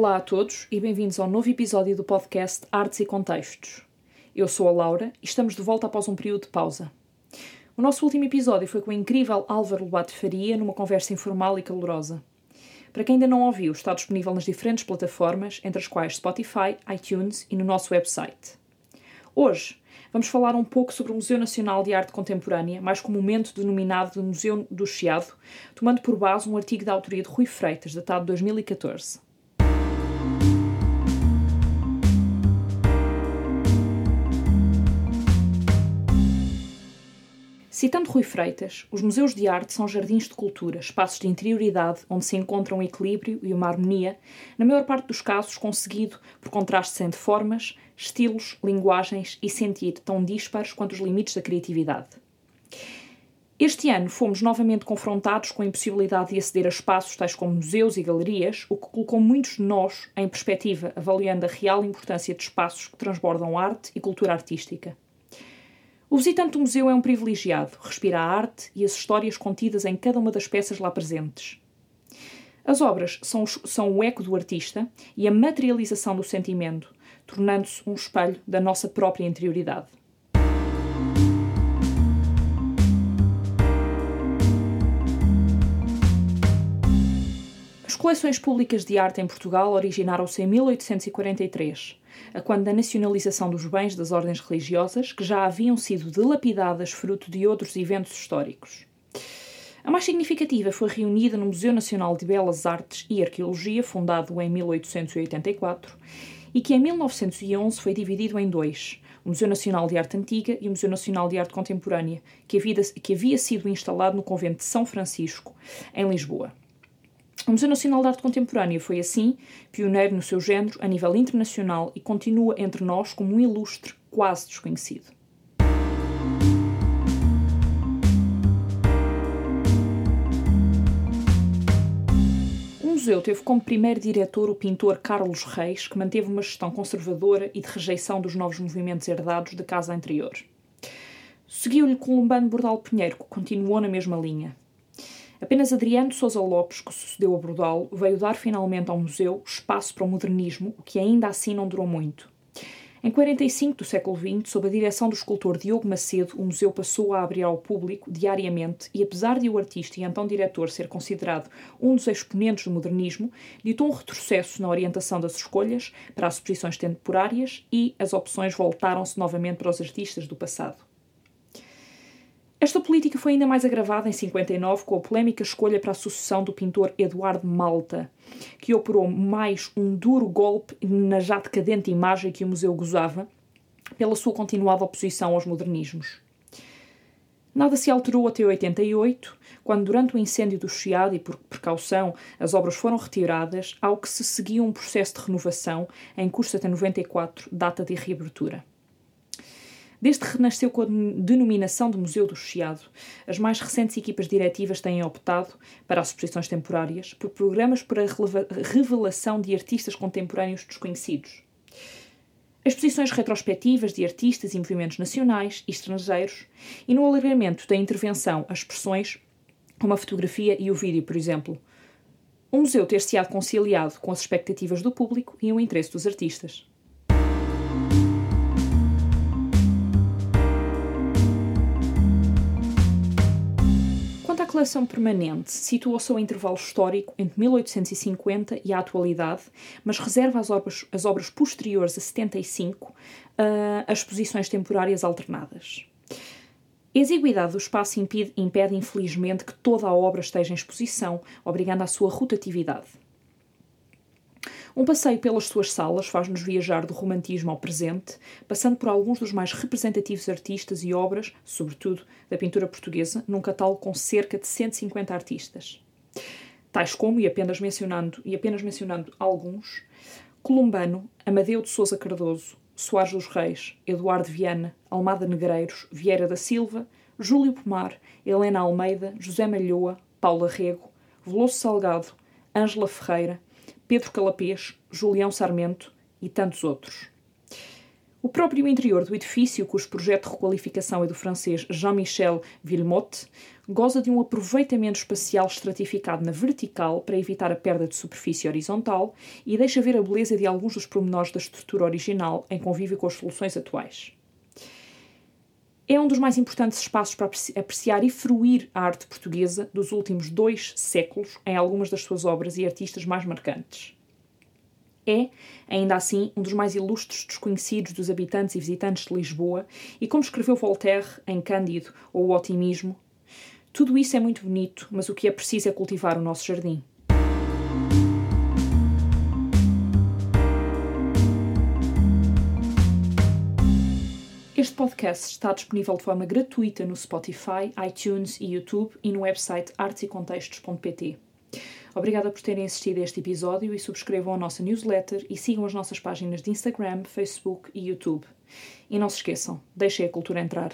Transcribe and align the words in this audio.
Olá 0.00 0.14
a 0.14 0.20
todos 0.20 0.68
e 0.70 0.78
bem-vindos 0.78 1.18
ao 1.18 1.28
novo 1.28 1.50
episódio 1.50 1.96
do 1.96 2.04
podcast 2.04 2.64
Artes 2.70 3.00
e 3.00 3.04
Contextos. 3.04 3.82
Eu 4.32 4.46
sou 4.46 4.68
a 4.68 4.70
Laura 4.70 5.12
e 5.20 5.26
estamos 5.26 5.56
de 5.56 5.62
volta 5.62 5.88
após 5.88 6.06
um 6.06 6.14
período 6.14 6.42
de 6.42 6.50
pausa. 6.50 6.92
O 7.76 7.82
nosso 7.82 8.04
último 8.04 8.22
episódio 8.22 8.68
foi 8.68 8.80
com 8.80 8.92
o 8.92 8.94
incrível 8.94 9.44
Álvaro 9.48 9.82
Lobato 9.82 10.14
Faria 10.14 10.56
numa 10.56 10.72
conversa 10.72 11.12
informal 11.12 11.58
e 11.58 11.64
calorosa. 11.64 12.22
Para 12.92 13.02
quem 13.02 13.14
ainda 13.14 13.26
não 13.26 13.42
ouviu, 13.42 13.72
está 13.72 13.92
disponível 13.92 14.32
nas 14.32 14.44
diferentes 14.44 14.84
plataformas, 14.84 15.60
entre 15.64 15.80
as 15.80 15.88
quais 15.88 16.14
Spotify, 16.14 16.76
iTunes 16.94 17.44
e 17.50 17.56
no 17.56 17.64
nosso 17.64 17.92
website. 17.92 18.56
Hoje 19.34 19.82
vamos 20.12 20.28
falar 20.28 20.54
um 20.54 20.62
pouco 20.62 20.92
sobre 20.92 21.10
o 21.10 21.16
Museu 21.16 21.38
Nacional 21.38 21.82
de 21.82 21.92
Arte 21.92 22.12
Contemporânea, 22.12 22.80
mais 22.80 23.00
comumente 23.00 23.52
denominado 23.52 24.12
de 24.12 24.20
Museu 24.20 24.64
do 24.70 24.86
Chiado, 24.86 25.34
tomando 25.74 26.00
por 26.02 26.16
base 26.16 26.48
um 26.48 26.56
artigo 26.56 26.84
da 26.84 26.92
autoria 26.92 27.24
de 27.24 27.28
Rui 27.28 27.46
Freitas, 27.46 27.92
datado 27.92 28.20
de 28.20 28.26
2014. 28.28 29.26
Citando 37.80 38.10
Rui 38.10 38.24
Freitas, 38.24 38.88
os 38.90 39.00
museus 39.02 39.32
de 39.32 39.46
arte 39.46 39.72
são 39.72 39.86
jardins 39.86 40.24
de 40.24 40.34
cultura, 40.34 40.80
espaços 40.80 41.20
de 41.20 41.28
interioridade 41.28 42.00
onde 42.10 42.24
se 42.24 42.36
encontra 42.36 42.74
um 42.74 42.82
equilíbrio 42.82 43.38
e 43.40 43.54
uma 43.54 43.68
harmonia, 43.68 44.18
na 44.58 44.64
maior 44.64 44.84
parte 44.84 45.06
dos 45.06 45.22
casos 45.22 45.56
conseguido 45.56 46.18
por 46.40 46.50
contrastes 46.50 47.00
entre 47.00 47.20
formas, 47.20 47.78
estilos, 47.96 48.58
linguagens 48.64 49.38
e 49.40 49.48
sentir 49.48 49.92
tão 50.00 50.24
dispares 50.24 50.72
quanto 50.72 50.90
os 50.94 50.98
limites 50.98 51.36
da 51.36 51.40
criatividade. 51.40 52.08
Este 53.56 53.88
ano 53.90 54.10
fomos 54.10 54.42
novamente 54.42 54.84
confrontados 54.84 55.52
com 55.52 55.62
a 55.62 55.66
impossibilidade 55.66 56.30
de 56.30 56.38
aceder 56.40 56.66
a 56.66 56.70
espaços 56.70 57.14
tais 57.14 57.36
como 57.36 57.54
museus 57.54 57.96
e 57.96 58.02
galerias, 58.02 58.66
o 58.68 58.76
que 58.76 58.88
colocou 58.88 59.20
muitos 59.20 59.52
de 59.52 59.62
nós 59.62 60.10
em 60.16 60.28
perspectiva, 60.28 60.92
avaliando 60.96 61.46
a 61.46 61.48
real 61.48 61.84
importância 61.84 62.34
de 62.34 62.42
espaços 62.42 62.88
que 62.88 62.96
transbordam 62.96 63.56
arte 63.56 63.92
e 63.94 64.00
cultura 64.00 64.32
artística. 64.32 64.96
O 66.10 66.16
visitante 66.16 66.52
do 66.52 66.60
museu 66.60 66.88
é 66.88 66.94
um 66.94 67.02
privilegiado, 67.02 67.76
respira 67.82 68.18
a 68.18 68.24
arte 68.24 68.70
e 68.74 68.82
as 68.82 68.92
histórias 68.92 69.36
contidas 69.36 69.84
em 69.84 69.94
cada 69.94 70.18
uma 70.18 70.30
das 70.30 70.48
peças 70.48 70.78
lá 70.78 70.90
presentes. 70.90 71.60
As 72.64 72.80
obras 72.80 73.18
são, 73.22 73.46
são 73.46 73.92
o 73.94 74.02
eco 74.02 74.22
do 74.22 74.34
artista 74.34 74.88
e 75.14 75.28
a 75.28 75.30
materialização 75.30 76.16
do 76.16 76.22
sentimento, 76.22 76.94
tornando-se 77.26 77.82
um 77.86 77.92
espelho 77.92 78.40
da 78.46 78.58
nossa 78.58 78.88
própria 78.88 79.26
interioridade. 79.26 79.88
As 87.84 87.96
coleções 87.96 88.38
públicas 88.38 88.82
de 88.86 88.96
arte 88.96 89.20
em 89.20 89.26
Portugal 89.26 89.72
originaram-se 89.72 90.40
em 90.40 90.46
1843 90.46 91.97
a 92.34 92.40
quando 92.40 92.64
da 92.64 92.72
nacionalização 92.72 93.50
dos 93.50 93.64
bens 93.66 93.94
das 93.94 94.12
ordens 94.12 94.40
religiosas, 94.40 95.12
que 95.12 95.24
já 95.24 95.44
haviam 95.44 95.76
sido 95.76 96.10
dilapidadas 96.10 96.92
fruto 96.92 97.30
de 97.30 97.46
outros 97.46 97.76
eventos 97.76 98.12
históricos. 98.12 98.86
A 99.82 99.90
mais 99.90 100.04
significativa 100.04 100.70
foi 100.70 100.88
reunida 100.88 101.36
no 101.36 101.46
Museu 101.46 101.72
Nacional 101.72 102.16
de 102.16 102.26
Belas 102.26 102.66
Artes 102.66 103.06
e 103.08 103.22
Arqueologia, 103.22 103.82
fundado 103.82 104.40
em 104.40 104.50
1884, 104.50 105.96
e 106.52 106.60
que 106.60 106.74
em 106.74 106.80
1911 106.80 107.80
foi 107.80 107.94
dividido 107.94 108.38
em 108.38 108.50
dois, 108.50 109.00
o 109.24 109.30
Museu 109.30 109.48
Nacional 109.48 109.86
de 109.86 109.96
Arte 109.96 110.16
Antiga 110.16 110.58
e 110.60 110.66
o 110.66 110.70
Museu 110.70 110.88
Nacional 110.88 111.28
de 111.28 111.38
Arte 111.38 111.52
Contemporânea, 111.52 112.22
que 112.46 113.12
havia 113.12 113.38
sido 113.38 113.68
instalado 113.68 114.16
no 114.16 114.22
convento 114.22 114.58
de 114.58 114.64
São 114.64 114.84
Francisco, 114.84 115.54
em 115.94 116.08
Lisboa. 116.08 116.52
O 117.48 117.50
Museu 117.50 117.66
Nacional 117.66 118.02
de 118.02 118.08
Arte 118.08 118.20
Contemporânea 118.20 118.78
foi, 118.78 119.00
assim, 119.00 119.38
pioneiro 119.72 120.14
no 120.14 120.20
seu 120.20 120.38
género 120.38 120.78
a 120.82 120.86
nível 120.86 121.16
internacional 121.16 121.90
e 121.94 122.00
continua 122.00 122.54
entre 122.58 122.84
nós 122.84 123.14
como 123.14 123.34
um 123.34 123.40
ilustre 123.40 123.94
quase 124.10 124.48
desconhecido. 124.48 125.06
O 132.84 132.86
museu 132.86 133.22
teve 133.22 133.40
como 133.40 133.62
primeiro 133.62 133.98
diretor 133.98 134.50
o 134.50 134.54
pintor 134.54 134.98
Carlos 134.98 135.44
Reis, 135.44 135.88
que 135.88 135.96
manteve 135.96 136.30
uma 136.30 136.42
gestão 136.42 136.70
conservadora 136.70 137.50
e 137.54 137.62
de 137.62 137.66
rejeição 137.66 138.20
dos 138.20 138.34
novos 138.34 138.58
movimentos 138.58 139.08
herdados 139.08 139.54
da 139.54 139.64
casa 139.64 139.94
anterior. 139.94 140.36
Seguiu-lhe 141.48 141.96
Columbano 141.96 142.46
Bordal 142.46 142.76
Pinheiro, 142.76 143.16
que 143.16 143.24
continuou 143.24 143.80
na 143.80 143.88
mesma 143.88 144.18
linha. 144.18 144.54
Apenas 145.40 145.72
Adriano 145.72 146.12
Sousa 146.12 146.40
Lopes, 146.40 146.80
que 146.80 146.92
sucedeu 146.92 147.34
a 147.34 147.38
Brodal, 147.38 147.88
veio 147.92 148.18
dar 148.18 148.34
finalmente 148.34 148.90
ao 148.90 148.98
museu 148.98 149.40
espaço 149.46 149.94
para 149.94 150.04
o 150.04 150.08
modernismo, 150.08 150.74
o 150.76 150.82
que 150.82 150.98
ainda 150.98 151.28
assim 151.28 151.54
não 151.54 151.68
durou 151.68 151.86
muito. 151.86 152.28
Em 153.04 153.12
45 153.12 153.76
do 153.76 153.84
século 153.84 154.16
XX, 154.16 154.50
sob 154.50 154.66
a 154.66 154.70
direção 154.70 155.08
do 155.08 155.14
escultor 155.14 155.56
Diogo 155.56 155.86
Macedo, 155.86 156.34
o 156.36 156.44
museu 156.44 156.72
passou 156.72 157.14
a 157.14 157.22
abrir 157.22 157.44
ao 157.44 157.56
público 157.56 158.10
diariamente 158.10 158.90
e, 158.92 159.00
apesar 159.00 159.38
de 159.38 159.48
o 159.48 159.56
artista 159.56 160.00
e 160.00 160.02
então 160.02 160.26
diretor 160.26 160.68
ser 160.68 160.88
considerado 160.88 161.48
um 161.80 161.94
dos 161.94 162.08
exponentes 162.08 162.64
do 162.64 162.72
modernismo, 162.72 163.30
ditou 163.62 163.86
um 163.86 163.92
retrocesso 163.92 164.60
na 164.60 164.68
orientação 164.68 165.20
das 165.20 165.36
escolhas 165.36 165.92
para 166.16 166.26
as 166.26 166.34
exposições 166.34 166.76
temporárias 166.76 167.64
e 167.72 167.94
as 168.00 168.12
opções 168.12 168.56
voltaram-se 168.56 169.16
novamente 169.16 169.58
para 169.58 169.70
os 169.70 169.80
artistas 169.80 170.26
do 170.26 170.34
passado. 170.34 170.87
Esta 172.60 172.80
política 172.80 173.16
foi 173.20 173.32
ainda 173.32 173.46
mais 173.46 173.64
agravada 173.64 174.08
em 174.08 174.12
59 174.12 174.82
com 174.84 174.96
a 174.96 175.00
polémica 175.00 175.44
escolha 175.44 175.78
para 175.78 175.92
a 175.92 175.94
sucessão 175.94 176.42
do 176.42 176.52
pintor 176.52 176.92
Eduardo 176.98 177.46
Malta, 177.46 178.10
que 178.58 178.74
operou 178.74 179.08
mais 179.08 179.70
um 179.76 179.94
duro 179.94 180.28
golpe 180.28 180.76
na 180.84 181.20
já 181.20 181.38
decadente 181.38 181.88
imagem 181.88 182.32
que 182.32 182.44
o 182.44 182.48
museu 182.48 182.74
gozava 182.74 183.28
pela 183.96 184.16
sua 184.16 184.32
continuada 184.32 184.82
oposição 184.82 185.34
aos 185.34 185.46
modernismos. 185.46 186.20
Nada 187.54 187.76
se 187.76 187.92
alterou 187.92 188.26
até 188.26 188.44
88, 188.44 189.38
quando, 189.62 189.84
durante 189.84 190.16
o 190.16 190.18
incêndio 190.18 190.58
do 190.58 190.68
Chiado 190.68 191.14
e 191.14 191.18
por 191.20 191.36
precaução, 191.36 192.12
as 192.40 192.54
obras 192.54 192.74
foram 192.74 192.96
retiradas, 192.96 193.76
ao 193.80 193.96
que 193.96 194.08
se 194.08 194.24
seguiu 194.24 194.64
um 194.64 194.72
processo 194.72 195.14
de 195.14 195.20
renovação 195.20 195.88
em 196.16 196.28
curso 196.28 196.56
até 196.56 196.66
94, 196.66 197.48
data 197.52 197.84
de 197.84 197.94
reabertura. 197.94 198.64
Desde 200.00 200.24
que 200.24 200.36
renasceu 200.36 200.70
com 200.70 200.82
a 200.82 200.86
denominação 200.86 201.90
de 201.90 201.98
Museu 201.98 202.26
do 202.26 202.36
Chiado, 202.36 202.82
as 203.26 203.38
mais 203.38 203.60
recentes 203.60 203.96
equipas 203.96 204.28
diretivas 204.28 204.80
têm 204.80 205.02
optado, 205.02 205.54
para 205.88 206.00
as 206.00 206.08
exposições 206.08 206.46
temporárias, 206.46 207.14
por 207.14 207.30
programas 207.30 207.82
para 207.82 208.02
a 208.02 208.72
revelação 208.72 209.40
de 209.40 209.54
artistas 209.54 209.96
contemporâneos 209.96 210.64
desconhecidos. 210.64 211.42
Exposições 212.64 213.10
retrospectivas 213.10 213.92
de 213.92 214.04
artistas 214.04 214.54
e 214.54 214.58
movimentos 214.58 214.98
nacionais 214.98 215.64
e 215.66 215.72
estrangeiros, 215.72 216.46
e 216.86 216.94
no 216.94 217.04
alargamento 217.04 217.66
da 217.66 217.74
intervenção 217.74 218.46
as 218.48 218.58
expressões, 218.58 219.18
como 219.80 219.94
a 219.94 219.96
fotografia 219.96 220.56
e 220.60 220.70
o 220.70 220.74
vídeo, 220.74 221.02
por 221.02 221.16
exemplo. 221.16 221.60
O 222.52 222.58
museu 222.58 222.86
ter-se-á 222.86 223.24
conciliado 223.24 223.98
com 224.00 224.12
as 224.12 224.20
expectativas 224.20 224.80
do 224.80 224.92
público 224.92 225.36
e 225.42 225.52
o 225.52 225.58
interesse 225.58 225.92
dos 225.92 226.06
artistas. 226.06 226.68
Coleção 234.58 234.84
permanente 234.84 235.52
situa-se 235.52 236.10
ao 236.10 236.18
intervalo 236.18 236.56
histórico 236.56 237.14
entre 237.16 237.38
1850 237.38 238.60
e 238.64 238.72
a 238.72 238.80
atualidade, 238.80 239.42
mas 239.84 240.00
reserva 240.00 240.40
as 240.40 240.50
obras, 240.50 240.84
as 240.90 241.04
obras 241.04 241.30
posteriores 241.30 241.96
a 241.96 242.00
75 242.00 242.88
uh, 242.88 242.92
as 243.86 243.98
exposições 243.98 244.48
temporárias 244.48 245.04
alternadas. 245.04 245.86
A 246.10 246.98
exiguidade 246.98 247.52
do 247.52 247.58
espaço 247.58 248.00
impede, 248.00 248.74
infelizmente, 248.74 249.44
que 249.44 249.54
toda 249.54 249.86
a 249.86 249.94
obra 249.94 250.20
esteja 250.20 250.50
em 250.50 250.56
exposição, 250.56 251.20
obrigando 251.44 251.84
à 251.84 251.86
sua 251.86 252.10
rotatividade. 252.10 252.88
Um 254.78 254.84
passeio 254.84 255.18
pelas 255.18 255.48
suas 255.48 255.72
salas 255.72 256.06
faz-nos 256.06 256.40
viajar 256.40 256.86
do 256.86 256.94
romantismo 256.94 257.50
ao 257.50 257.56
presente, 257.56 258.16
passando 258.46 258.76
por 258.76 258.88
alguns 258.88 259.18
dos 259.18 259.32
mais 259.32 259.52
representativos 259.52 260.28
artistas 260.28 260.84
e 260.84 260.94
obras, 260.94 261.34
sobretudo 261.44 262.04
da 262.30 262.38
pintura 262.38 262.68
portuguesa, 262.68 263.24
num 263.26 263.40
catálogo 263.40 263.80
com 263.80 263.92
cerca 263.92 264.38
de 264.38 264.46
150 264.46 265.12
artistas. 265.12 265.84
Tais 266.70 266.94
como, 266.94 267.18
e 267.18 267.26
apenas 267.26 267.58
mencionando, 267.60 268.22
e 268.24 268.36
apenas 268.36 268.62
mencionando 268.62 269.12
alguns, 269.18 269.82
Columbano, 270.44 271.10
Amadeu 271.26 271.60
de 271.60 271.68
Souza 271.68 271.98
Cardoso, 271.98 272.56
Soares 272.76 273.10
dos 273.10 273.26
Reis, 273.26 273.76
Eduardo 273.84 274.28
Viana, 274.28 274.76
Almada 274.88 275.26
Negreiros, 275.26 275.88
Vieira 275.90 276.28
da 276.28 276.36
Silva, 276.36 276.86
Júlio 277.18 277.52
Pomar, 277.52 277.98
Helena 278.24 278.60
Almeida, 278.60 279.12
José 279.18 279.44
Malhoa, 279.44 279.98
Paula 280.20 280.48
Rego, 280.48 280.88
Veloso 281.26 281.54
Salgado, 281.54 282.12
Ângela 282.54 282.86
Ferreira, 282.86 283.40
Pedro 283.88 284.12
Calapês, 284.12 284.78
Julião 284.90 285.30
Sarmento 285.30 285.94
e 286.20 286.28
tantos 286.28 286.62
outros. 286.62 287.08
O 288.20 288.28
próprio 288.28 288.68
interior 288.68 289.02
do 289.06 289.14
edifício, 289.14 289.64
cujo 289.64 289.88
projeto 289.88 290.24
de 290.24 290.30
requalificação 290.32 291.02
é 291.02 291.06
do 291.06 291.14
francês 291.14 291.66
Jean-Michel 291.70 292.42
Villemotte, 292.62 293.26
goza 293.66 294.02
de 294.02 294.10
um 294.10 294.20
aproveitamento 294.20 294.98
espacial 294.98 295.46
estratificado 295.46 296.22
na 296.22 296.32
vertical 296.32 297.00
para 297.00 297.16
evitar 297.16 297.50
a 297.50 297.56
perda 297.56 297.88
de 297.88 297.96
superfície 297.96 298.46
horizontal 298.46 299.14
e 299.46 299.56
deixa 299.56 299.80
ver 299.80 299.96
a 299.96 300.02
beleza 300.02 300.36
de 300.36 300.46
alguns 300.46 300.74
dos 300.74 300.84
pormenores 300.84 301.32
da 301.32 301.38
estrutura 301.38 301.84
original 301.84 302.44
em 302.50 302.58
convívio 302.58 302.98
com 302.98 303.06
as 303.06 303.14
soluções 303.14 303.56
atuais. 303.56 304.17
É 305.90 305.98
um 305.98 306.06
dos 306.06 306.18
mais 306.18 306.36
importantes 306.36 306.78
espaços 306.80 307.14
para 307.14 307.30
apreciar 307.56 308.04
e 308.04 308.10
fruir 308.10 308.68
a 308.74 308.82
arte 308.82 309.06
portuguesa 309.06 309.70
dos 309.72 309.90
últimos 309.90 310.28
dois 310.28 310.74
séculos 310.76 311.38
em 311.46 311.56
algumas 311.56 311.88
das 311.88 312.02
suas 312.02 312.26
obras 312.26 312.58
e 312.58 312.66
artistas 312.66 313.06
mais 313.06 313.24
marcantes. 313.24 313.96
É, 315.06 315.30
ainda 315.66 315.96
assim, 315.96 316.30
um 316.36 316.42
dos 316.42 316.52
mais 316.52 316.74
ilustres 316.74 317.24
desconhecidos 317.24 317.94
dos 317.94 318.10
habitantes 318.10 318.54
e 318.54 318.58
visitantes 318.58 319.06
de 319.06 319.14
Lisboa, 319.14 319.66
e 319.98 320.06
como 320.06 320.22
escreveu 320.22 320.54
Voltaire 320.54 321.06
em 321.26 321.40
Cândido 321.40 321.94
ou 322.12 322.26
O 322.26 322.36
Otimismo, 322.36 322.94
tudo 323.72 323.96
isso 323.96 324.14
é 324.14 324.20
muito 324.20 324.42
bonito, 324.42 324.88
mas 324.90 325.08
o 325.08 325.14
que 325.14 325.26
é 325.26 325.32
preciso 325.32 325.70
é 325.70 325.72
cultivar 325.72 326.18
o 326.18 326.22
nosso 326.22 326.44
jardim. 326.44 326.84
Este 334.58 334.74
podcast 334.74 335.30
está 335.30 335.52
disponível 335.52 335.96
de 335.96 336.02
forma 336.02 336.26
gratuita 336.26 336.84
no 336.84 336.96
Spotify, 336.96 337.72
iTunes 337.86 338.40
e 338.40 338.54
YouTube 338.54 338.90
e 339.04 339.12
no 339.12 339.20
website 339.20 339.72
artesecontextos.pt. 339.78 341.16
Obrigada 341.94 342.28
por 342.28 342.42
terem 342.42 342.64
assistido 342.64 342.98
a 342.98 343.04
este 343.04 343.20
episódio 343.20 343.72
e 343.72 343.78
subscrevam 343.78 344.34
a 344.34 344.36
nossa 344.36 344.60
newsletter 344.60 345.24
e 345.30 345.36
sigam 345.36 345.64
as 345.64 345.72
nossas 345.72 346.00
páginas 346.00 346.42
de 346.42 346.50
Instagram, 346.50 347.04
Facebook 347.04 347.70
e 347.72 347.86
YouTube. 347.86 348.26
E 348.90 348.98
não 348.98 349.08
se 349.08 349.18
esqueçam, 349.18 349.62
deixem 349.76 350.04
a 350.04 350.08
cultura 350.08 350.40
entrar. 350.40 350.72